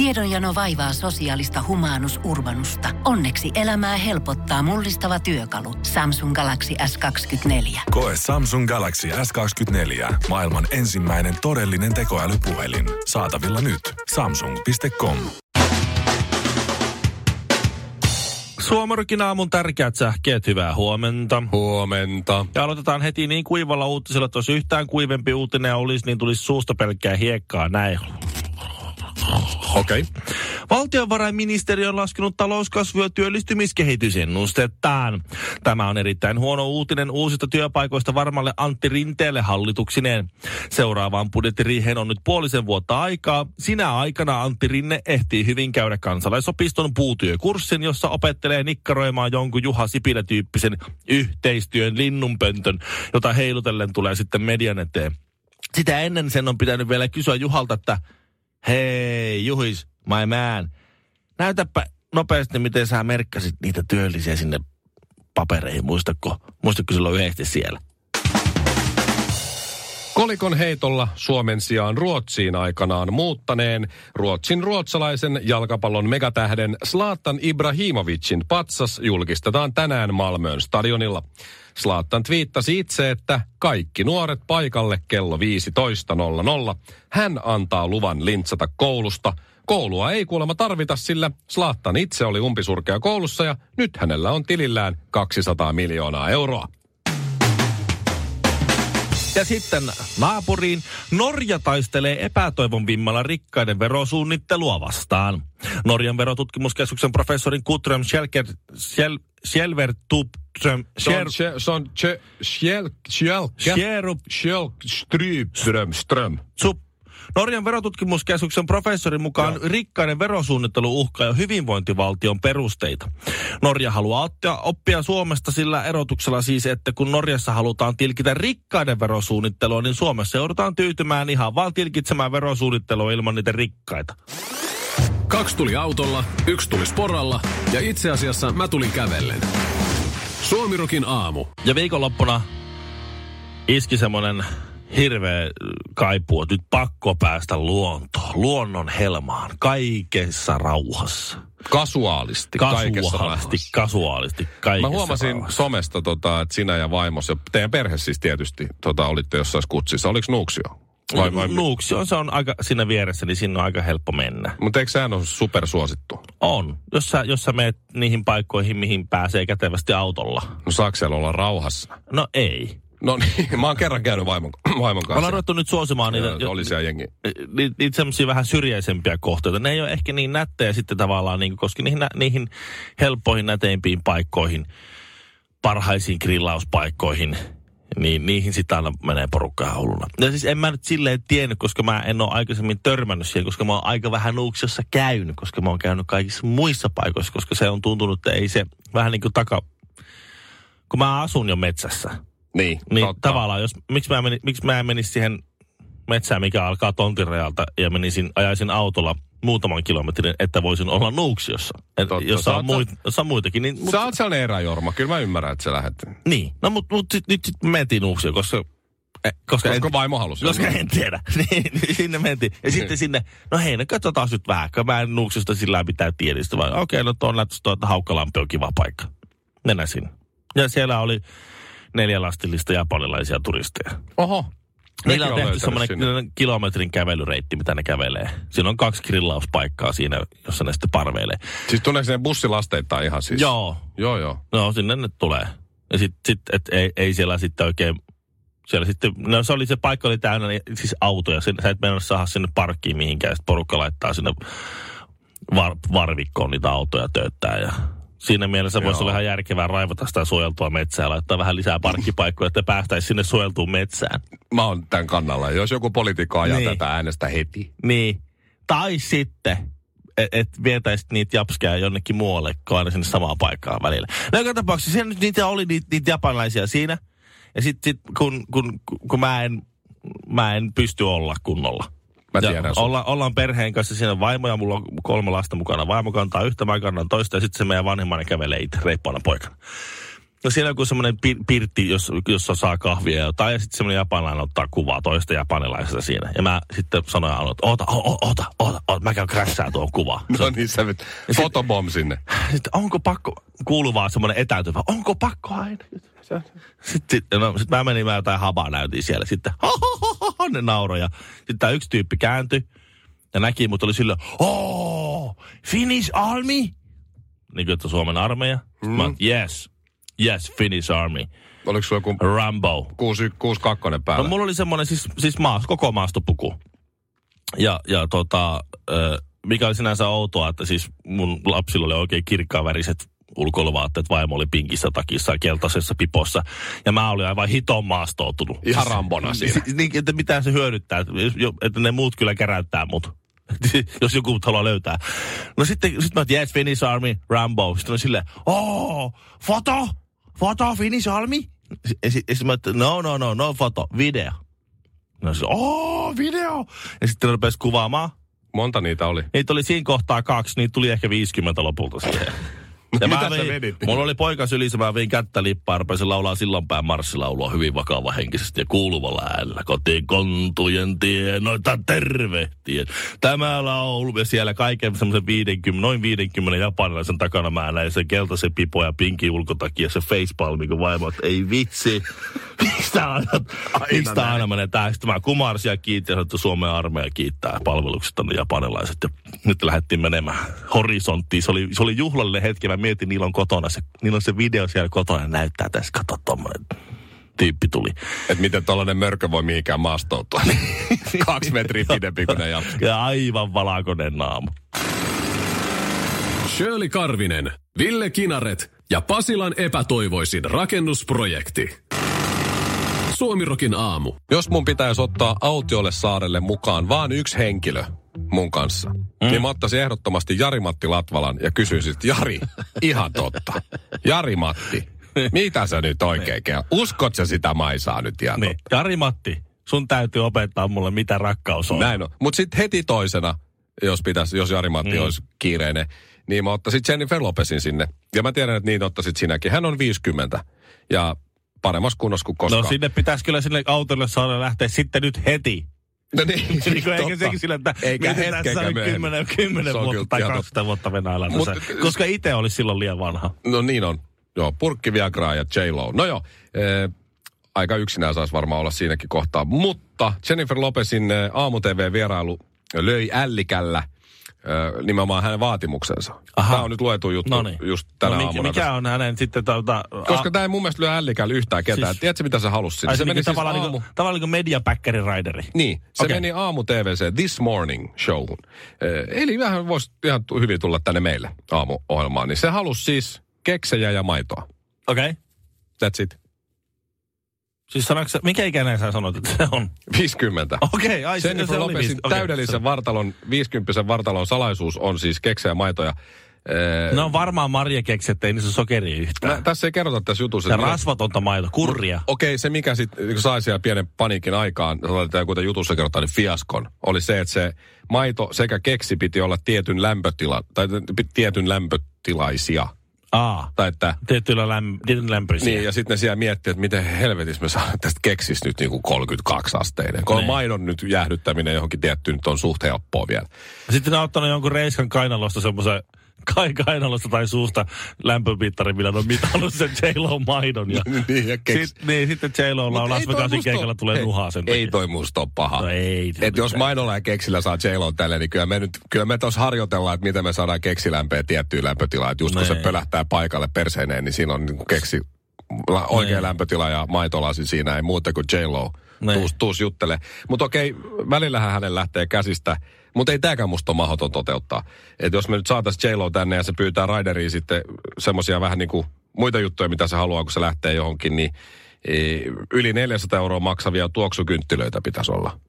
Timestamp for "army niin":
316.12-316.74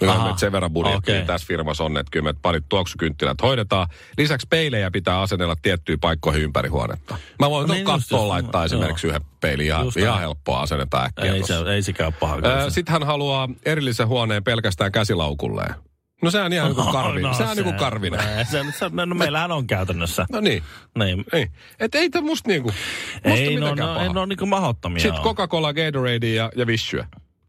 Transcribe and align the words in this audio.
Kyllä 0.00 0.34
sen 0.36 0.52
verran 0.52 0.72
budjettia 0.72 1.14
okei. 1.14 1.26
tässä 1.26 1.46
firmassa 1.46 1.84
on, 1.84 1.96
että 1.96 2.10
kyllä 2.10 2.24
me 2.24 2.34
parit 2.42 2.64
tuoksukynttilät 2.68 3.42
hoidetaan. 3.42 3.88
Lisäksi 4.18 4.46
peilejä 4.50 4.90
pitää 4.90 5.20
asennella 5.20 5.56
tiettyihin 5.62 6.00
paikkoihin 6.00 6.42
ympäri 6.42 6.68
huonetta. 6.68 7.16
Mä 7.38 7.50
voin 7.50 7.68
No 7.68 7.74
niin 7.74 7.84
kattoon 7.86 8.28
laittaa 8.28 8.60
joo. 8.60 8.64
esimerkiksi 8.66 9.06
yhden 9.06 9.20
peilin. 9.40 9.66
Ihan, 9.66 9.84
Just 9.84 9.96
ihan 9.96 10.08
näin. 10.10 10.20
helppoa 10.20 10.60
asennetaan 10.60 11.06
äkkiä 11.06 11.32
Ei 11.34 11.40
tossa. 11.40 11.64
se, 11.64 11.70
ei 11.74 11.82
se 11.82 11.92
käy 11.92 12.12
paha. 12.20 12.38
Ää, 12.44 12.70
Sitten 12.70 12.92
hän 12.92 13.02
haluaa 13.02 13.48
erillisen 13.64 14.08
huoneen 14.08 14.44
pelkästään 14.44 14.92
käsilaukulleen. 14.92 15.74
No 16.22 16.30
sehän 16.30 16.52
ihan 16.52 16.66
niin 16.68 16.76
kuin 16.76 16.92
karvinen. 16.92 17.22
No, 17.22 17.34
sehän 17.34 17.50
on 17.50 17.56
niin 17.56 17.64
kuin 17.64 17.76
karvinen. 17.76 18.20
Se, 18.46 18.64
se, 18.78 18.88
no, 18.92 19.04
no 19.04 19.14
meillähän 19.14 19.52
on 19.52 19.66
käytännössä. 19.66 20.26
No 20.32 20.40
niin. 20.40 20.62
Niin. 20.98 21.24
Ei. 21.32 21.46
Et 21.80 21.94
ei 21.94 22.10
tämä 22.10 22.26
musta 22.26 22.48
niinku, 22.48 22.68
musta 23.24 23.40
Ei, 23.40 23.56
no, 23.56 23.74
no, 23.74 23.86
paha. 23.86 24.02
ei, 24.02 24.08
no 24.08 24.26
niinku 24.26 24.46
mahdottomia 24.46 25.00
Sitten 25.02 25.20
on. 25.20 25.24
Coca-Cola, 25.24 25.72
Gatorade 25.72 26.28
ja, 26.28 26.50
ja 26.56 26.66
Vissyä. 26.66 27.06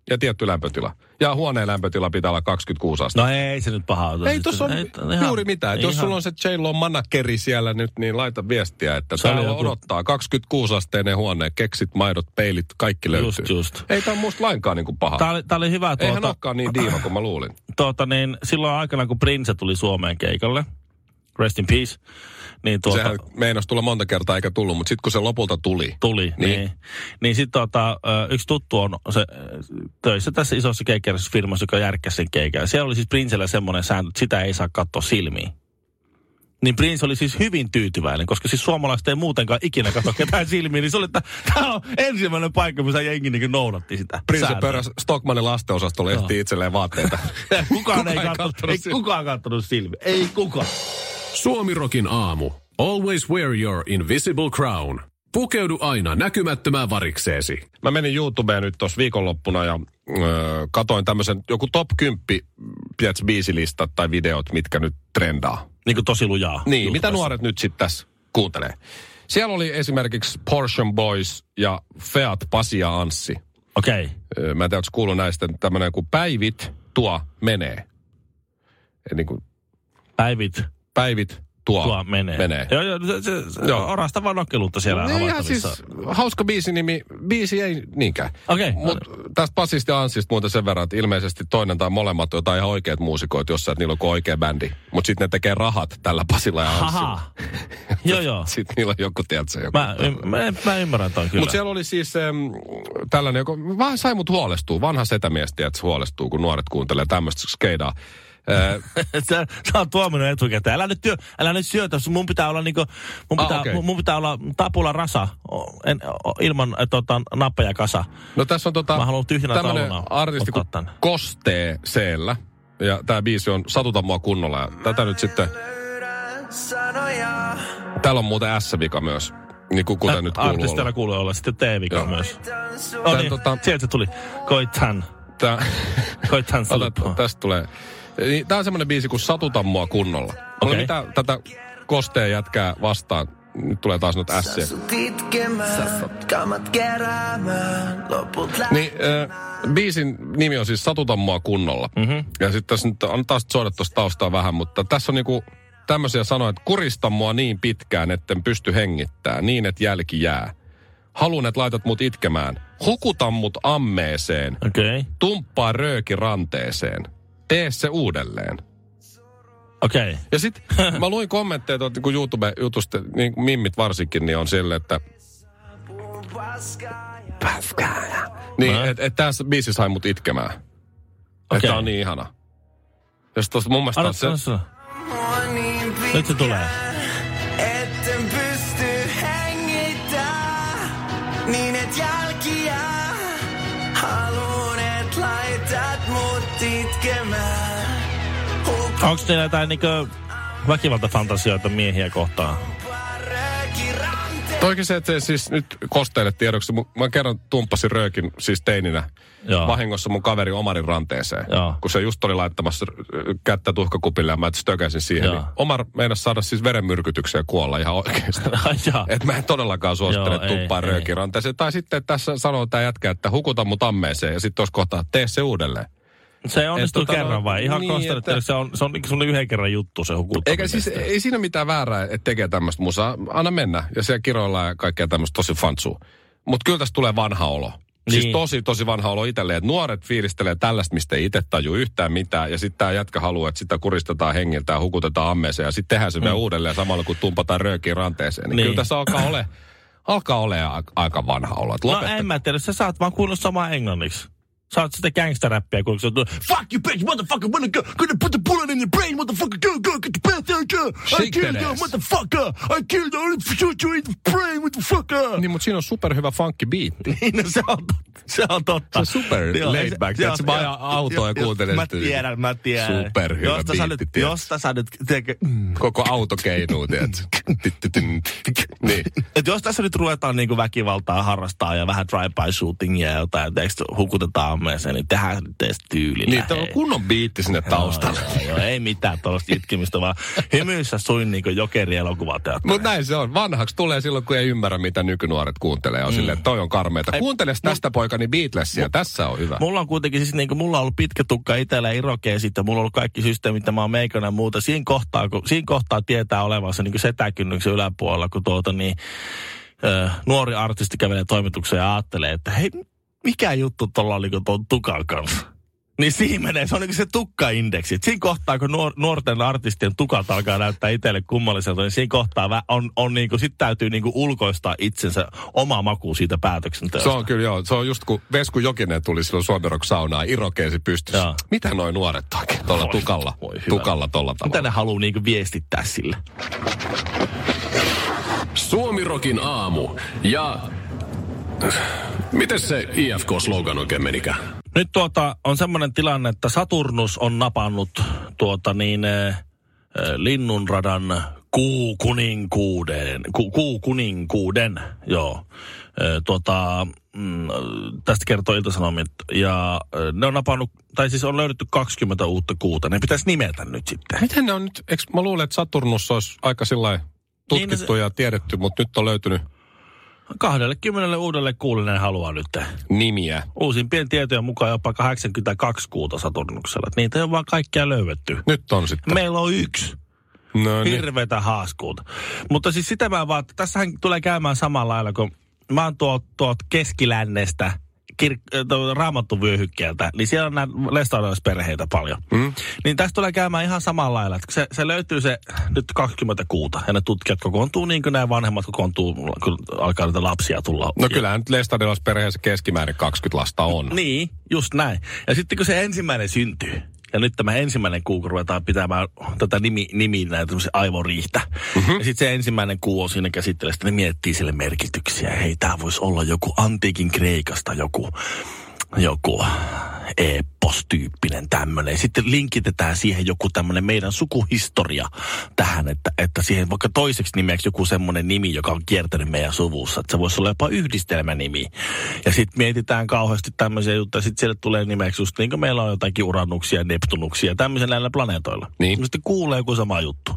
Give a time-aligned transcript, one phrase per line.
[0.10, 0.96] Ja tietty lämpötila.
[1.20, 3.28] Ja huoneen lämpötila pitää olla 26 astetta.
[3.28, 4.32] No ei se nyt paha ole.
[4.32, 4.86] ei tuossa on Ei,
[5.26, 5.76] juuri mitään.
[5.76, 9.42] Et jos sulla on se J-Lo manakeri siellä nyt, niin laita viestiä, että Se täällä
[9.42, 13.28] joku- odottaa 26 asteinen huone, keksit, maidot, peilit, kaikki löytyy.
[13.28, 13.84] Just, just.
[13.90, 15.18] Ei tämä musta lainkaan niinku paha.
[15.18, 17.56] Tää oli, tää oli hyvä Eihän tuota, olekaan niin diiva kuin mä luulin.
[17.78, 20.66] tuota niin, silloin aikana, kun Prince tuli Suomeen keikalle,
[21.40, 21.96] rest in peace,
[22.64, 25.96] niin tuota, Sehän meinasi tulla monta kertaa eikä tullut, mutta sitten kun se lopulta tuli,
[26.00, 26.50] tuli, Niin.
[26.60, 26.72] niin,
[27.22, 29.26] niin, sitten tota, ö, yksi tuttu on se,
[30.02, 32.68] töissä tässä isossa keikkärisfirmassa, joka järkkäsi sen keikan.
[32.68, 35.50] Siellä oli siis Princellä semmoinen sääntö, että sitä ei saa katsoa silmiin.
[36.64, 40.82] Niin Prince oli siis hyvin tyytyväinen, koska siis suomalaiset ei muutenkaan ikinä katso ketään silmiin.
[40.82, 41.22] Niin se oli, että
[41.54, 44.22] tämä on ensimmäinen paikka, missä jengi niin noudatti sitä.
[44.28, 46.22] Prince pörräs Stockmanin lastenosastolle Joo.
[46.22, 47.18] ehtii itselleen vaatteita.
[47.50, 49.98] kukaan, Kukaan ei ei kattonut, kattonut ei kukaan kattonut silmiin.
[50.06, 50.68] Ei kukaan.
[51.34, 52.52] Suomirokin aamu.
[52.78, 55.00] Always wear your invisible crown.
[55.34, 57.58] Pukeudu aina näkymättömään varikseesi.
[57.82, 62.20] Mä menin YouTubeen nyt tuossa viikonloppuna ja öö, katoin tämmöisen joku top 10
[62.98, 65.70] tiedätkö, biisilistat tai videot, mitkä nyt trendaa.
[65.86, 66.64] Niin kuin tosi lujaa.
[66.66, 67.12] Niin, mitä YouTubessa.
[67.12, 68.74] nuoret nyt sitten tässä kuuntelee?
[69.28, 73.36] Siellä oli esimerkiksi Portion Boys ja Feat Pasi ja Anssi.
[73.76, 74.06] Okei.
[74.06, 74.16] Okay.
[74.38, 77.74] Öö, Mä en tiedä, kuullut näistä tämmöinen kuin Päivit tuo menee.
[79.12, 79.44] Eli niin kuin
[80.16, 82.38] Päivit Päivit tuo, tuo menee.
[82.38, 82.68] menee.
[82.72, 83.22] Joo, joo, se,
[83.52, 83.92] se, Joo.
[83.92, 87.02] orastavaa nokkeluutta siellä No ihan siis hauska biisi nimi.
[87.28, 88.30] Biisi ei niinkään.
[88.48, 88.72] Okei.
[88.72, 89.06] Mutta
[89.36, 92.70] tästä Passista ja Ansista muuten sen verran, että ilmeisesti toinen tai molemmat on jotain ihan
[92.70, 94.72] oikeat muusikoit, jossa että niillä on oikea bändi.
[94.92, 96.92] Mutta sitten ne tekee rahat tällä Pasilla ja Anssilla.
[96.92, 97.32] Haha.
[98.06, 98.44] joo, joo.
[98.48, 99.78] Sitten niillä on joku, tiedätkö, joku.
[99.78, 101.42] Mä, y- mä, mä ymmärrän ton kyllä.
[101.42, 102.52] Mutta siellä oli siis äm,
[103.10, 104.82] tällainen, joka vähän sai mut huolestua.
[104.82, 107.94] Vanha setämies, tiedätkö, huolestuu, kun nuoret kuuntelee tämmöistä skeidaa.
[109.30, 110.74] Sä, sä oot tuominut etukäteen.
[110.76, 111.98] Älä nyt, työ, älä nyt syötä.
[112.10, 112.86] Mun pitää olla niinku,
[113.30, 113.74] mun Ah, pitää, okei.
[113.74, 115.28] mun, mun pitää olla tapula rasa
[115.86, 116.00] en,
[116.40, 118.06] ilman tota, nappeja kasa.
[118.36, 120.66] no tässä on tota, Mä haluan tyhjänä tämmönen tauluna artisti kuin.
[121.00, 122.36] Kostee Seellä.
[122.80, 124.60] Ja tämä biisi on Satuta mua kunnolla.
[124.60, 125.50] Ja tätä nyt sitten,
[128.02, 129.34] täällä on muuten S-vika myös.
[129.74, 130.62] Niin kuin kuten nyt kuuluu olla.
[130.62, 132.40] Artistilla kuuluu olla sitten T-vika myös.
[133.06, 134.06] Oh, niin, tota- sieltä se tuli.
[134.48, 135.04] Koithan.
[135.38, 135.66] Tää,
[136.32, 137.16] Ota, slip.
[137.16, 137.68] tästä tulee.
[138.18, 140.34] Niin, Tää on semmonen biisi kuin Satuta mua kunnolla.
[140.62, 140.78] Okay.
[140.78, 141.40] Mitä tätä
[141.86, 143.28] kosteen jätkää vastaan?
[143.56, 144.66] Nyt tulee taas noita ässiä.
[146.30, 151.90] Kamat keräämään, loput Niin, äh, biisin nimi on siis Satuta mua kunnolla.
[151.96, 152.26] Mm-hmm.
[152.40, 155.44] Ja sitten tässä nyt on taas soida tuosta taustaa vähän, mutta tässä on niinku
[155.88, 160.54] tämmöisiä sanoja, että kurista mua niin pitkään, etten pysty hengittää, niin että jälki jää.
[161.14, 162.62] Halun, että laitat mut itkemään.
[162.86, 164.58] Hukuta mut ammeeseen.
[164.68, 165.00] Okei.
[165.00, 165.12] Okay.
[165.20, 167.04] Tumppaa rööki ranteeseen.
[167.52, 168.58] Tee se uudelleen.
[169.82, 170.10] Okei.
[170.10, 170.24] Okay.
[170.32, 170.64] Ja sit
[171.00, 175.00] mä luin kommentteja tuolta niin YouTube-jutusta, niin kuin mimmit varsinkin, niin on sille, että...
[178.58, 178.86] Niin, No.
[178.86, 180.46] että et tässä biisi sai mut itkemään.
[180.46, 180.58] Okay.
[180.58, 181.70] Että Okei.
[181.70, 182.34] tää on niin ihana.
[183.36, 184.52] Ja sit tosta mun mielestä Anna, on se...
[186.14, 186.66] Nyt se tulee.
[187.58, 190.90] Etten pysty hengittää,
[191.46, 192.11] niin et jälki
[199.04, 199.88] Onko teillä jotain niinku
[200.68, 202.58] väkivaltafantasioita miehiä kohtaan?
[204.60, 206.74] Toikin se, että siis nyt kosteille tiedoksi.
[206.74, 209.10] Mä kerran tumppasin röökin siis teininä
[209.44, 209.68] Joo.
[209.68, 211.46] vahingossa mun kaveri Omarin ranteeseen.
[211.50, 211.76] Joo.
[211.82, 212.86] Kun se just oli laittamassa
[213.44, 215.26] kättä tuhkakupille ja mä stökäsin siihen.
[215.26, 215.34] Joo.
[215.34, 218.50] Niin Omar meinasi saada siis verenmyrkytyksiä ja kuolla ihan oikeasti.
[218.94, 219.06] Jaa.
[219.10, 220.82] Et mä en todellakaan suosittele Joo, ei, tuppaa ei.
[220.82, 221.56] röökiranteeseen.
[221.56, 225.28] Tai sitten tässä sanoo tämä jätkä, että hukuta mut ammeeseen ja sitten tuossa kohtaa, tee
[225.28, 225.86] se uudelleen.
[226.48, 227.64] Se onnistuu tota, kerran vai?
[227.64, 230.52] Ihan niin, niin, että- se on, se on, se on yhden kerran juttu se hukuttaminen.
[230.52, 233.18] Eikä siis, ei siinä mitään väärää, että tekee tämmöistä musaa.
[233.34, 233.84] Anna mennä.
[233.96, 236.00] Ja siellä kiroillaan ja kaikkea tämmöistä tosi fansua.
[236.46, 237.70] Mutta kyllä tästä tulee vanha olo.
[237.70, 238.12] Niin.
[238.12, 238.34] Siis Niin.
[238.34, 239.58] tosi, tosi vanha olo itselleen.
[239.58, 242.52] Että nuoret fiilistelee tällaista, mistä ei itse taju yhtään mitään.
[242.52, 245.66] Ja sitten tämä jätkä haluaa, että sitä kuristetaan hengiltä ja hukutetaan ammeeseen.
[245.66, 248.50] Ja sitten tehdään se vielä uudelleen samalla, kun tumpataan röökiin ranteeseen.
[248.50, 248.66] Niin, niin.
[248.66, 249.46] Kyllä tässä alkaa ole,
[250.08, 250.60] alkaa ole
[250.96, 251.76] aika, vanha olo.
[251.84, 254.30] No en mä tiedä, sä saat vaan kuunnella samaa englanniksi.
[254.76, 256.14] Sä oot sitä gangsteräppiä, kun se on
[256.48, 259.80] Fuck you bitch, motherfucker, wanna go, gonna put the bullet in your brain, motherfucker, go,
[259.80, 260.88] go, get the bath out, go.
[261.24, 262.48] I killed you, motherfucker,
[262.78, 265.40] I killed you, I shoot you in the brain, motherfucker.
[265.40, 267.18] Niin, mutta siinä on superhyvä funky biitti.
[267.22, 267.78] Niin, no se on,
[268.26, 268.90] se on totta.
[268.94, 270.20] Se on super Joo, laid se- back.
[270.46, 273.06] mä ajan joo, autoa ja joo, kuuntelen Mä tiedän, mä tiedän.
[273.06, 275.74] Superhyvä josta sä nyt, biitti, josta sä nyt, tiedätkö, mm.
[275.80, 277.38] Koko auto keinuu, tiedätkö?
[278.88, 279.04] niin.
[279.36, 283.84] Et jos tässä nyt ruvetaan niinku väkivaltaa harrastaa ja vähän drive-by shootingia ja jotain, tiedätkö,
[283.98, 286.32] hukutetaan huomeeseen, niin tehdään nyt edes tyylillä.
[286.32, 288.20] Niin, on kunnon biitti sinne taustalle.
[288.20, 290.16] Joo, joo, joo, ei mitään tuollaista itkemistä, vaan
[290.54, 292.74] hymyissä suin niin kuin jokeri elokuvateatteri.
[292.74, 293.34] Mutta näin se on.
[293.34, 296.04] Vanhaksi tulee silloin, kun ei ymmärrä, mitä nykynuoret kuuntelee.
[296.04, 296.16] On mm.
[296.16, 297.12] silleen, toi on karmeita.
[297.20, 298.90] Kuuntele tästä poikani Beatlesia.
[298.90, 299.58] Tässä on hyvä.
[299.60, 302.64] Mulla on kuitenkin siis niin kuin, mulla on ollut pitkä tukka itsellä ja irokeesit ja
[302.64, 304.62] mulla on ollut kaikki systeemit, mitä mä oon meikona ja muuta.
[304.62, 308.96] Siinä kohtaa, kun, siinä kohtaa tietää olevansa niin kuin setäkynnyksen yläpuolella, kun tuota niin,
[310.28, 312.70] nuori artisti kävelee toimitukseen ja ajattelee, että hei,
[313.24, 315.46] mikä juttu tuolla on niin tuon tukan kanssa?
[316.00, 317.96] Niin siinä menee, se on niin se tukkaindeksi.
[317.96, 322.48] Et siinä kohtaa, kun nuor, nuorten artistien tukat alkaa näyttää itselle kummalliselta, niin siinä kohtaa
[322.48, 327.10] vä- on, on niin kuin, sit täytyy niin kuin ulkoistaa itsensä oma maku siitä päätöksenteosta.
[327.12, 327.66] Se on kyllä joo.
[327.66, 331.18] Se on just kun Vesku Jokinen tuli silloin Suomerok saunaan, irokeesi pystyssä.
[331.22, 331.36] Joo.
[331.52, 333.34] Mitä noin nuoret oikein tuolla Voi- tukalla?
[333.42, 333.66] voi hyvä.
[333.70, 334.72] tukalla tolla Mitä ne tavalla.
[334.72, 336.18] haluaa niin kuin viestittää sille?
[338.54, 339.90] Suomirokin aamu.
[340.24, 340.60] Ja...
[342.32, 344.38] Miten se IFK-slogan oikein menikään?
[344.76, 347.90] Nyt tuota, on semmoinen tilanne, että Saturnus on napannut
[348.38, 349.44] tuota niin, äh,
[350.16, 355.46] linnunradan kuukuninkuuden, ku, kuukuninkuuden, joo.
[356.02, 357.48] Äh, tuota, mm,
[358.06, 359.12] tästä kertoo Ilta-Sanomit.
[359.34, 362.90] Ja äh, ne on napannut, tai siis on löydetty 20 uutta kuuta.
[362.90, 364.22] Ne pitäisi nimetä nyt sitten.
[364.22, 367.00] Miten ne on nyt, eikö mä luulen, että Saturnus olisi aika sillä
[367.50, 369.42] tutkittu ja tiedetty, mutta nyt on löytynyt
[370.40, 372.46] 20 uudelle kuulle ne haluaa nyt.
[372.90, 373.44] nimiä.
[373.60, 376.88] Uusimpien tietojen mukaan jopa 82 kuuta Saturnuksella.
[376.88, 378.38] Et Niitä ei ole vaan kaikkia löydetty.
[378.48, 379.14] Nyt on sitten.
[379.14, 379.94] Meillä on yksi.
[380.54, 380.96] No niin.
[380.96, 382.04] Hirveätä haaskuuta.
[382.50, 385.32] Mutta siis sitä mä vaan, että tässähän tulee käymään samalla lailla, kun
[385.72, 387.72] mä oon tuolta tuot keskilännestä,
[388.24, 392.18] kir- äh, tuolta raamattuvyöhykkeeltä, niin siellä on näitä lestadiolaisperheitä paljon.
[392.32, 392.54] Mm.
[392.84, 395.38] Niin tästä tulee käymään ihan samalla lailla, että se, se löytyy se
[395.76, 399.14] nyt 20 kuuta, ja ne tutkijat kokoontuu niin kuin nämä vanhemmat kokoontuu,
[399.44, 400.92] kun alkaa niitä lapsia tulla.
[401.00, 403.90] No kyllähän nyt Lestadiolais perheessä keskimäärin 20 lasta on.
[403.94, 405.00] Niin, just näin.
[405.28, 406.82] Ja sitten kun se ensimmäinen syntyy,
[407.14, 411.42] ja nyt tämä ensimmäinen kuu, kun ruvetaan pitämään tätä nimi, nimi näitä aivoriihtä.
[411.76, 411.98] Mm-hmm.
[411.98, 415.30] Ja sitten se ensimmäinen kuu on siinä käsittelee, sitten ne miettii sille merkityksiä.
[415.30, 418.10] Hei, tämä voisi olla joku antiikin Kreikasta joku,
[418.98, 419.44] joku
[420.18, 421.98] epos-tyyppinen tämmöinen.
[421.98, 425.08] Sitten linkitetään siihen joku tämmöinen meidän sukuhistoria
[425.56, 430.00] tähän, että, että siihen vaikka toiseksi nimeksi joku semmoinen nimi, joka on kiertänyt meidän suvussa.
[430.00, 431.66] Että se voisi olla jopa yhdistelmänimi.
[432.26, 434.22] Ja sitten mietitään kauheasti tämmöisiä juttuja.
[434.22, 438.72] Sitten siellä tulee nimeksi just niin kuin meillä on jotakin uranuksia, neptunuksia, tämmöisen näillä planeetoilla.
[438.80, 439.04] Niin.
[439.04, 440.32] Sitten kuulee joku sama juttu.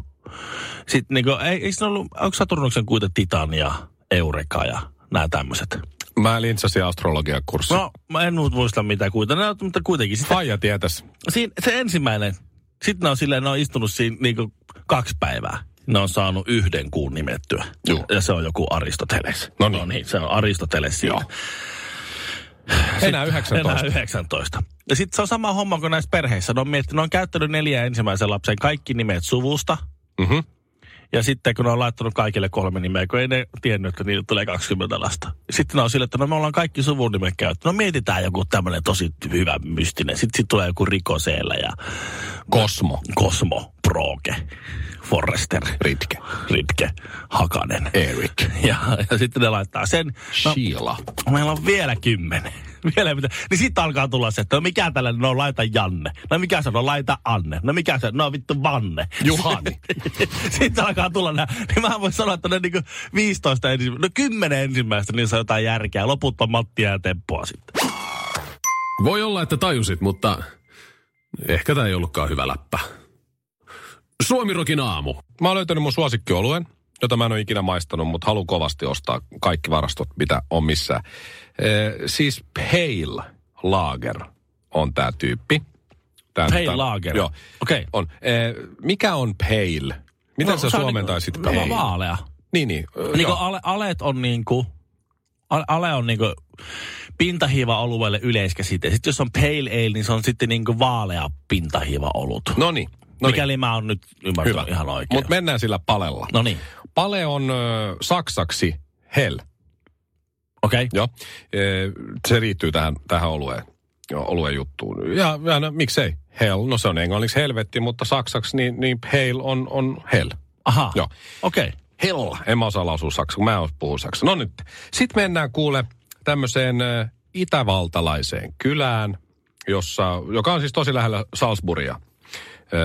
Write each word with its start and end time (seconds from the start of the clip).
Sitten 0.87 1.15
niin 1.15 1.25
kuin, 1.25 1.41
ei, 1.41 1.71
se 1.71 1.85
ollut, 1.85 2.07
onko 2.19 2.33
Saturnuksen 2.33 2.85
kuita 2.85 3.09
Titania, 3.13 3.73
Eureka 4.11 4.65
ja 4.65 4.81
nämä 5.11 5.27
tämmöiset? 5.31 5.79
Mä 6.19 6.41
lintsasin 6.41 6.83
astrologian 6.83 7.41
kurssi. 7.45 7.73
No, 7.73 7.91
mä 8.11 8.23
en 8.23 8.33
muista 8.51 8.83
mitä 8.83 9.11
kuita, 9.11 9.35
ne 9.35 9.47
on, 9.49 9.55
mutta 9.61 9.81
kuitenkin. 9.83 10.17
Sitten, 10.17 10.35
Faija 10.35 10.57
tietäisi. 10.57 11.03
siinä, 11.29 11.53
se 11.59 11.79
ensimmäinen, 11.79 12.35
sitten 12.83 13.05
ne 13.05 13.09
on 13.09 13.17
silleen, 13.17 13.43
ne 13.43 13.49
on 13.49 13.57
istunut 13.57 13.91
siinä 13.91 14.17
niin 14.19 14.35
kaksi 14.87 15.15
päivää. 15.19 15.63
Ne 15.87 15.99
on 15.99 16.09
saanut 16.09 16.47
yhden 16.47 16.91
kuun 16.91 17.13
nimettyä. 17.13 17.65
Juu. 17.87 18.05
Ja 18.09 18.21
se 18.21 18.33
on 18.33 18.43
joku 18.43 18.67
Aristoteles. 18.69 19.51
No 19.59 19.69
niin. 19.69 19.79
no 19.79 19.85
niin 19.85 20.05
se 20.05 20.19
on 20.19 20.31
Aristoteles 20.31 20.99
siinä. 20.99 21.15
Joo. 21.15 21.23
Enää 23.01 23.23
19. 23.23 23.71
Enää 23.71 23.83
19. 23.83 24.63
Ja 24.89 24.95
sitten 24.95 25.15
se 25.15 25.21
on 25.21 25.27
sama 25.27 25.53
homma 25.53 25.79
kuin 25.79 25.91
näissä 25.91 26.09
perheissä. 26.11 26.53
Ne 26.53 26.61
on, 26.61 26.69
miettinyt, 26.69 26.95
ne 26.95 27.01
on 27.01 27.09
käyttänyt 27.09 27.51
neljä 27.51 27.85
ensimmäisen 27.85 28.29
lapsen 28.29 28.55
kaikki 28.61 28.93
nimet 28.93 29.23
suvusta. 29.23 29.77
Mhm. 30.19 30.39
Ja 31.13 31.23
sitten 31.23 31.53
kun 31.55 31.65
ne 31.65 31.71
on 31.71 31.79
laittanut 31.79 32.13
kaikille 32.13 32.49
kolme 32.49 32.79
nimeä, 32.79 33.07
kun 33.07 33.19
ei 33.19 33.27
ne 33.27 33.45
tiennyt, 33.61 33.89
että 33.89 34.03
niille 34.03 34.23
tulee 34.27 34.45
20 34.45 34.99
lasta. 34.99 35.31
Sitten 35.49 35.77
ne 35.77 35.81
on 35.83 35.89
sille, 35.89 36.03
että 36.03 36.17
no 36.17 36.27
me 36.27 36.35
ollaan 36.35 36.51
kaikki 36.51 36.83
suvun 36.83 37.11
nimet 37.11 37.33
käytetty. 37.37 37.67
No 37.67 37.73
mietitään 37.73 38.23
joku 38.23 38.45
tämmöinen 38.45 38.83
tosi 38.83 39.13
hyvä 39.31 39.55
mystinen. 39.65 40.17
Sitten 40.17 40.37
sit 40.37 40.47
tulee 40.47 40.67
joku 40.67 40.85
Rikoseellä 40.85 41.55
ja 41.55 41.69
Kosmo. 42.49 43.01
Cosmo, 43.19 43.73
Proke, 43.87 44.35
Forrester, 45.03 45.61
Ritke. 45.81 46.17
Ritke, 46.51 46.89
Hakanen. 47.29 47.89
Erik. 47.93 48.33
Ja, 48.63 48.75
ja 49.11 49.17
sitten 49.17 49.41
ne 49.41 49.49
laittaa 49.49 49.85
sen. 49.85 50.07
No, 50.45 50.53
Sheila. 50.53 50.97
meillä 51.31 51.51
on 51.51 51.65
vielä 51.65 51.95
kymmenen. 51.95 52.53
Vielä 52.95 53.15
mitä. 53.15 53.29
Niin 53.49 53.57
sitten 53.57 53.83
alkaa 53.83 54.07
tulla 54.07 54.31
se, 54.31 54.41
että 54.41 54.55
no 54.55 54.61
mikä 54.61 54.91
tällainen, 54.91 55.21
no 55.21 55.37
laita 55.37 55.63
Janne. 55.63 56.11
No 56.29 56.39
mikä 56.39 56.61
se 56.61 56.69
on, 56.69 56.73
no 56.73 56.85
laita 56.85 57.17
Anne. 57.25 57.59
No 57.63 57.73
mikä 57.73 57.99
se 57.99 58.07
on, 58.07 58.13
no 58.13 58.31
vittu 58.31 58.63
Vanne. 58.63 59.07
Juhani. 59.23 59.79
sitten 60.59 60.85
alkaa 60.85 61.09
tulla 61.09 61.33
nämä. 61.33 61.47
Niin 61.67 61.81
mä 61.81 62.01
voin 62.01 62.13
sanoa, 62.13 62.33
että 62.33 62.49
ne 62.49 62.59
niinku 62.59 62.79
15 63.15 63.71
ensimmäistä, 63.71 64.07
no 64.07 64.11
10 64.13 64.63
ensimmäistä, 64.63 65.13
niin 65.13 65.27
se 65.27 65.35
on 65.35 65.39
jotain 65.39 65.63
järkeä. 65.63 66.07
Loput 66.07 66.41
on 66.41 66.51
Mattia 66.51 66.89
ja 66.89 66.99
Teppoa 66.99 67.45
sitten. 67.45 67.89
Voi 69.03 69.23
olla, 69.23 69.41
että 69.41 69.57
tajusit, 69.57 70.01
mutta 70.01 70.43
ehkä 71.47 71.75
tämä 71.75 71.87
ei 71.87 71.93
ollutkaan 71.93 72.29
hyvä 72.29 72.47
läppä. 72.47 72.79
Suomirokin 74.23 74.79
aamu. 74.79 75.15
Mä 75.41 75.47
oon 75.47 75.57
löytänyt 75.57 75.83
mun 75.83 75.93
suosikkioluen, 75.93 76.67
jota 77.01 77.17
mä 77.17 77.25
en 77.25 77.31
ole 77.31 77.39
ikinä 77.41 77.61
maistanut, 77.61 78.07
mutta 78.07 78.27
haluan 78.27 78.47
kovasti 78.47 78.85
ostaa 78.85 79.21
kaikki 79.41 79.69
varastot, 79.69 80.07
mitä 80.19 80.41
on 80.49 80.63
missään. 80.63 81.03
Ee, 81.61 81.93
siis 82.05 82.43
Pale 82.53 83.23
Lager 83.63 84.19
on 84.71 84.93
tää 84.93 85.11
tyyppi. 85.17 85.61
Tää, 86.33 86.47
Pale 86.49 86.65
tää- 86.65 86.77
Lager. 86.77 87.17
Joo. 87.17 87.31
Okei. 87.61 87.85
On. 87.93 88.07
Ee, 88.21 88.53
mikä 88.81 89.15
on 89.15 89.35
Pale? 89.35 89.95
Miten 90.37 90.51
No, 90.53 90.57
sä 90.57 90.67
on 90.67 90.71
suomentaisit 90.71 91.37
niinku, 91.37 91.49
Pale? 91.59 91.69
Vaalea. 91.69 92.17
Niin, 92.53 92.67
niin. 92.67 92.85
Niin 93.15 93.25
kuin 93.27 93.37
ale, 93.39 93.59
aleet 93.63 94.01
on 94.01 94.21
niinku, 94.21 94.65
ale, 95.49 95.63
ale 95.67 95.93
on 95.93 96.07
niinku 96.07 96.33
pintahiiva 97.17 97.79
olueelle 97.79 98.19
yleiskäsite. 98.23 98.89
Sitten 98.91 99.09
jos 99.09 99.21
on 99.21 99.31
pale 99.31 99.69
ale, 99.69 99.89
niin 99.89 100.03
se 100.03 100.11
on 100.11 100.23
sitten 100.23 100.49
niinku 100.49 100.79
vaalea 100.79 101.29
pintahiiva 101.47 102.11
olut. 102.13 102.41
No 102.57 102.71
niin. 102.71 102.89
No 103.21 103.29
Mikäli 103.29 103.51
niin. 103.51 103.59
mä 103.59 103.73
oon 103.73 103.87
nyt 103.87 104.01
ymmärtänyt 104.23 104.67
ihan 104.67 104.89
oikein. 104.89 105.17
Mutta 105.17 105.29
mennään 105.29 105.59
sillä 105.59 105.79
palella. 105.85 106.27
No 106.33 106.41
niin, 106.41 106.57
Pale 106.93 107.25
on 107.25 107.49
ö, 107.49 107.95
saksaksi 108.01 108.75
hell. 109.15 109.37
okei. 110.61 110.83
Okay. 110.83 110.87
Joo. 110.93 111.07
Ee, 111.53 111.91
se 112.27 112.41
liittyy 112.41 112.71
tähän, 112.71 112.95
tähän 113.07 113.29
olueen, 113.29 113.63
joo, 114.11 114.25
olueen 114.27 114.55
juttuun. 114.55 115.17
Ja, 115.17 115.39
ja 115.43 115.59
no, 115.59 115.71
miksei? 115.71 116.13
Hell, 116.39 116.67
no 116.67 116.77
se 116.77 116.87
on 116.87 116.97
englanniksi 116.97 117.35
helvetti, 117.35 117.79
mutta 117.79 118.05
saksaksi 118.05 118.57
niin, 118.57 118.79
niin 118.79 118.99
hell 119.13 119.39
on, 119.43 119.67
on 119.69 119.97
hell. 120.13 120.29
Aha, 120.65 120.91
Joo. 120.95 121.07
okei. 121.41 121.67
Okay. 121.67 121.79
Hell. 122.03 122.35
En 122.45 122.57
mä 122.57 122.65
osaa 122.65 122.85
lausua 122.85 123.11
saksaa, 123.11 123.35
kun 123.35 123.45
mä 123.45 123.63
en 123.63 123.69
puhu 123.79 123.97
saksaa. 123.97 124.29
No 124.29 124.35
nyt. 124.35 124.51
Sitten 124.93 125.23
mennään 125.23 125.51
kuule 125.51 125.85
tämmöiseen 126.23 126.75
itävaltalaiseen 127.33 128.53
kylään, 128.57 129.17
jossa, 129.67 130.21
joka 130.33 130.53
on 130.53 130.59
siis 130.59 130.73
tosi 130.73 130.93
lähellä 130.93 131.25
Salzburgia. 131.35 131.99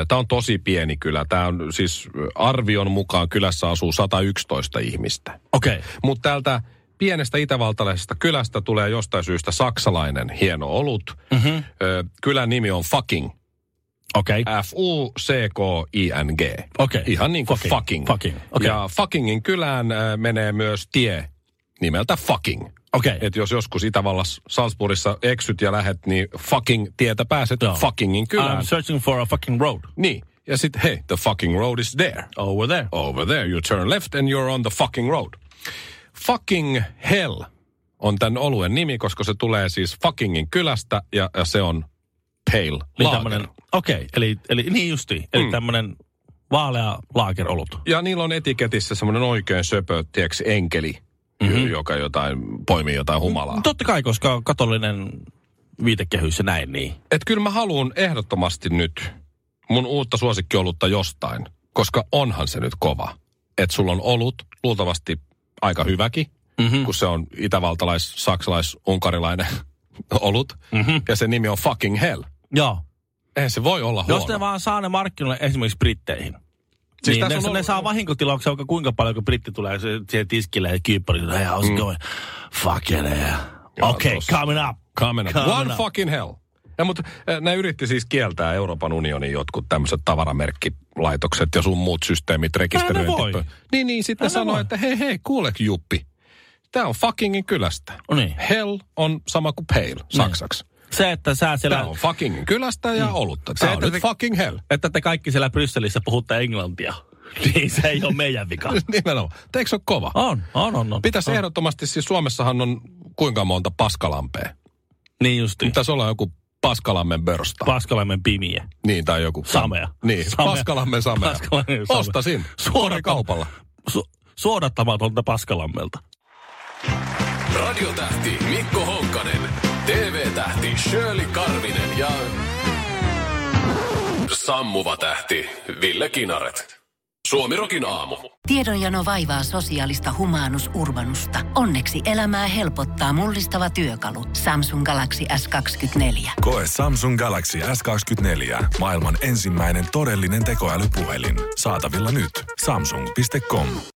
Tämä 0.09 0.19
on 0.19 0.27
tosi 0.29 0.59
pieni 0.59 0.97
kylä. 0.97 1.25
Tämä 1.29 1.47
on 1.47 1.73
siis 1.73 2.09
arvion 2.35 2.91
mukaan 2.91 3.29
kylässä 3.29 3.69
asuu 3.71 3.93
111 3.93 4.79
ihmistä. 4.79 5.41
Okei. 5.53 5.81
Mutta 6.05 6.29
täältä 6.29 6.63
pienestä 6.99 7.39
itävaltalaisesta 7.39 8.15
kylästä 8.15 8.61
tulee 8.61 8.89
jostain 8.89 9.25
syystä 9.25 9.53
saksalainen 9.53 10.31
hieno 10.31 10.67
olut. 10.67 11.17
Mm-hmm. 11.31 11.65
Kylän 12.23 12.49
nimi 12.49 12.71
on 12.71 12.83
Fucking. 12.83 13.31
Okei. 14.15 14.45
F-U-C-K-I-N-G. 14.63 16.43
Okei. 16.79 17.03
Ihan 17.07 17.33
niin 17.33 17.47
kuin 17.47 17.59
Fucking. 17.59 17.75
fucking. 17.79 18.07
Fucking. 18.07 18.37
Okei. 18.53 18.69
Ja 18.69 18.89
Fuckingin 18.97 19.43
kylään 19.43 19.87
menee 20.17 20.53
myös 20.53 20.89
tie 20.93 21.29
nimeltä 21.81 22.17
Fucking. 22.17 22.69
Okei. 22.93 23.19
Et 23.21 23.37
jos 23.37 23.51
joskus 23.51 23.85
Itävallassa 23.85 24.43
Salzburgissa 24.49 25.19
eksyt 25.23 25.61
ja 25.61 25.73
lähet, 25.73 26.07
niin 26.07 26.29
fucking 26.39 26.87
tietä 26.97 27.25
pääset 27.25 27.63
Joo. 27.63 27.75
fuckingin 27.75 28.29
kylään. 28.29 28.63
I'm 28.63 28.67
searching 28.67 29.01
for 29.01 29.21
a 29.21 29.27
fucking 29.27 29.61
road. 29.61 29.81
Niin. 29.97 30.23
Ja 30.47 30.59
sitten, 30.59 30.83
hei, 30.83 30.99
the 31.07 31.17
fucking 31.17 31.59
road 31.59 31.79
is 31.79 31.93
there. 31.97 32.25
Over 32.37 32.69
there. 32.69 32.89
Over 32.93 33.27
there, 33.27 33.49
you 33.49 33.61
turn 33.69 33.91
left 33.91 34.15
and 34.15 34.29
you're 34.29 34.51
on 34.51 34.63
the 34.63 34.71
fucking 34.71 35.11
road. 35.11 35.29
Fucking 36.27 36.83
hell 37.11 37.43
on 37.99 38.17
tämän 38.17 38.39
oluen 38.39 38.75
nimi, 38.75 38.99
koska 38.99 39.25
se 39.25 39.35
tulee 39.39 39.69
siis 39.69 39.97
fuckingin 40.03 40.51
kylästä 40.51 41.03
ja, 41.13 41.31
ja 41.37 41.45
se 41.45 41.63
on 41.63 41.85
pale 42.53 43.11
tämmönen, 43.11 43.49
okei, 43.73 44.07
eli, 44.17 44.39
eli 44.49 44.63
niin 44.63 44.89
justi. 44.89 45.25
Eli 45.33 45.45
mm. 45.45 45.51
tämmönen 45.51 45.97
vaalea 46.51 46.99
laakerolut. 47.15 47.81
Ja 47.87 48.03
niillä 48.03 48.25
on 48.25 48.33
etiketissä 48.33 48.95
semmoinen 48.95 49.23
oikein 49.23 49.65
söpö, 49.65 50.05
tiedätkö, 50.13 50.45
enkeli, 50.47 50.99
mm-hmm. 51.41 51.71
joka 51.71 51.97
jotain, 51.97 52.39
poimii 52.67 52.95
jotain 52.95 53.21
humalaa. 53.21 53.61
Totta 53.63 53.85
kai, 53.85 54.03
koska 54.03 54.43
katolinen 54.45 55.11
viitekehys 55.85 56.39
ja 56.39 56.45
näin 56.45 56.73
niin. 56.73 56.95
Et 57.11 57.23
kyllä 57.27 57.43
mä 57.43 57.51
haluan 57.51 57.93
ehdottomasti 57.97 58.69
nyt 58.69 59.13
mun 59.71 59.87
uutta 59.87 60.17
suosikkiolutta 60.17 60.87
jostain, 60.87 61.47
koska 61.73 62.05
onhan 62.13 62.49
se 62.49 62.61
nyt 62.61 62.73
kova. 62.79 63.15
Että 63.59 63.77
sulla 63.77 63.93
on 63.93 64.01
olut, 64.01 64.35
luultavasti 64.65 65.21
aika 65.63 65.85
hyväkin, 65.85 66.27
mm-hmm. 66.61 66.85
kun 66.85 66.95
se 66.95 67.07
on 67.07 67.27
itävaltalais, 67.37 68.13
saksalais, 68.17 68.77
unkarilainen 68.89 69.47
olut. 70.21 70.53
Mm-hmm. 70.73 71.03
Ja 71.09 71.17
se 71.17 71.27
nimi 71.27 71.49
on 71.49 71.59
fucking 71.59 72.01
hell. 72.01 72.23
Joo. 72.55 72.79
Eihän 73.37 73.51
se 73.51 73.65
voi 73.65 73.83
olla 73.83 74.05
Jos 74.09 74.19
huono. 74.19 74.35
ne 74.35 74.41
vaan 74.41 74.61
saa 74.61 74.81
ne 74.81 74.89
markkinoille 74.89 75.39
esimerkiksi 75.41 75.79
britteihin. 75.79 76.37
Siis 77.05 77.17
niin, 77.17 77.21
tässä 77.21 77.35
ne, 77.35 77.37
on 77.39 77.43
ne 77.43 77.49
ollut- 77.49 77.67
saa 77.67 77.85
vahinkotilauksia 77.85 78.51
vaikka 78.51 78.65
kuinka 78.65 78.93
paljon, 78.93 79.15
kun 79.15 79.25
britti 79.25 79.53
tulee 79.53 79.79
siihen 79.79 80.29
tiskille 80.29 80.69
ja 80.73 80.79
kyyppäri. 80.83 81.21
Hey, 81.21 81.45
how's 81.47 81.71
it 81.71 81.77
going? 81.77 81.99
Fuck 82.55 82.91
yeah. 82.91 83.41
Joo, 83.77 83.91
Okay, 83.91 84.15
tossa. 84.15 84.39
coming 84.39 84.69
up. 84.71 84.77
Coming 84.99 85.29
up. 85.29 85.35
Coming 85.35 85.59
One 85.59 85.71
up. 85.71 85.77
fucking 85.77 86.11
hell. 86.11 86.33
Ja, 86.79 86.85
mutta 86.85 87.03
äh, 87.31 87.41
ne 87.41 87.55
yritti 87.55 87.87
siis 87.87 88.05
kieltää 88.05 88.55
Euroopan 88.55 88.93
unionin 88.93 89.33
jotkut 89.33 89.67
tämmöiset 89.69 90.01
tavaramerkkilaitokset 90.05 91.49
ja 91.55 91.63
sun 91.63 91.79
muut 91.79 91.99
systeemit 92.05 92.57
rekisteröinti. 92.57 93.49
Niin, 93.73 93.87
niin 93.87 94.05
sitten 94.05 94.25
ne 94.25 94.29
sanoi, 94.29 94.53
voi. 94.55 94.61
että 94.61 94.77
hei, 94.77 94.99
hei, 94.99 95.19
kuule 95.23 95.53
Juppi. 95.59 96.07
Tämä 96.73 96.87
on 96.87 96.95
fuckingin 96.95 97.45
kylästä. 97.45 97.93
No 98.11 98.17
niin. 98.17 98.35
Hell 98.51 98.79
on 98.97 99.21
sama 99.29 99.53
kuin 99.53 99.67
pale 99.75 99.95
saksaksi. 100.09 100.65
Se, 100.93 101.13
että 101.13 101.35
sä 101.35 101.57
siellä... 101.57 101.77
Tämä 101.77 101.89
on 101.91 101.97
fuckingin 101.97 102.47
kylästä 102.47 102.95
ja 102.95 103.09
olutta. 103.09 103.53
Se, 103.55 103.61
Tämä 103.61 103.71
on 103.73 103.75
että 103.75 103.87
nyt 103.87 103.93
te- 103.93 104.01
fucking 104.09 104.37
hell. 104.37 104.59
että 104.71 104.91
te 104.91 105.01
kaikki 105.01 105.31
siellä 105.31 105.51
Brysselissä 105.51 106.01
puhutte 106.05 106.39
englantia. 106.39 106.95
niin 107.55 107.71
se 107.71 107.89
ei 107.89 108.05
ole 108.05 108.15
meidän 108.15 108.49
vika. 108.49 108.73
Nimenomaan. 108.93 109.39
Eikö 109.57 109.69
se 109.69 109.77
ole 109.77 109.83
kova? 109.85 110.11
On, 110.15 110.43
on, 110.55 110.77
on. 110.77 110.93
on. 110.93 111.03
Pitäisi 111.03 111.31
on. 111.31 111.37
ehdottomasti, 111.37 111.87
siis 111.87 112.05
Suomessahan 112.05 112.61
on 112.61 112.81
kuinka 113.17 113.45
monta 113.45 113.71
paskalampea. 113.77 114.55
Niin 115.23 115.39
justi. 115.39 115.67
Pitäisi 115.67 115.91
olla 115.93 116.07
joku 116.07 116.33
Paskalammen 116.61 117.23
börsta. 117.25 117.65
Paskalemmen 117.65 118.23
pimiä. 118.23 118.69
Niin, 118.87 119.05
tai 119.05 119.23
joku... 119.23 119.45
Samea. 119.47 119.89
Niin, 120.05 120.31
Samea. 120.31 120.53
Paskalammen 120.53 121.03
samea. 121.03 121.31
Paskalammen 121.31 121.87
samea. 121.87 122.01
Ostasin. 122.01 122.45
Suoratam- 122.61 123.03
kaupalla. 123.03 123.47
Su- 123.91 124.11
suodattamatonta 124.37 125.23
Paskalammelta. 125.23 125.99
Radiotähti 127.55 128.39
Mikko 128.49 128.85
Honkanen, 128.87 129.41
Shirley 130.89 131.27
Karvinen 131.27 131.99
ja 131.99 132.09
sammuva 134.33 134.97
tähti 134.97 135.47
Ville 135.81 136.09
Kinaret. 136.09 136.81
Suomirokin 137.29 137.85
aamu. 137.87 138.17
Tiedonjano 138.47 139.05
vaivaa 139.05 139.43
sosiaalista 139.43 140.15
humanus 140.19 140.71
urbanusta. 140.75 141.39
Onneksi 141.55 142.01
elämää 142.05 142.47
helpottaa 142.47 143.13
mullistava 143.13 143.71
työkalu. 143.71 144.25
Samsung 144.33 144.85
Galaxy 144.85 145.25
S24. 145.25 146.31
Koe 146.41 146.67
Samsung 146.67 147.19
Galaxy 147.19 147.59
S24. 147.59 148.65
Maailman 148.79 149.19
ensimmäinen 149.23 149.85
todellinen 149.93 150.45
tekoälypuhelin. 150.45 151.37
Saatavilla 151.57 152.11
nyt. 152.11 152.45
Samsung.com. 152.65 153.69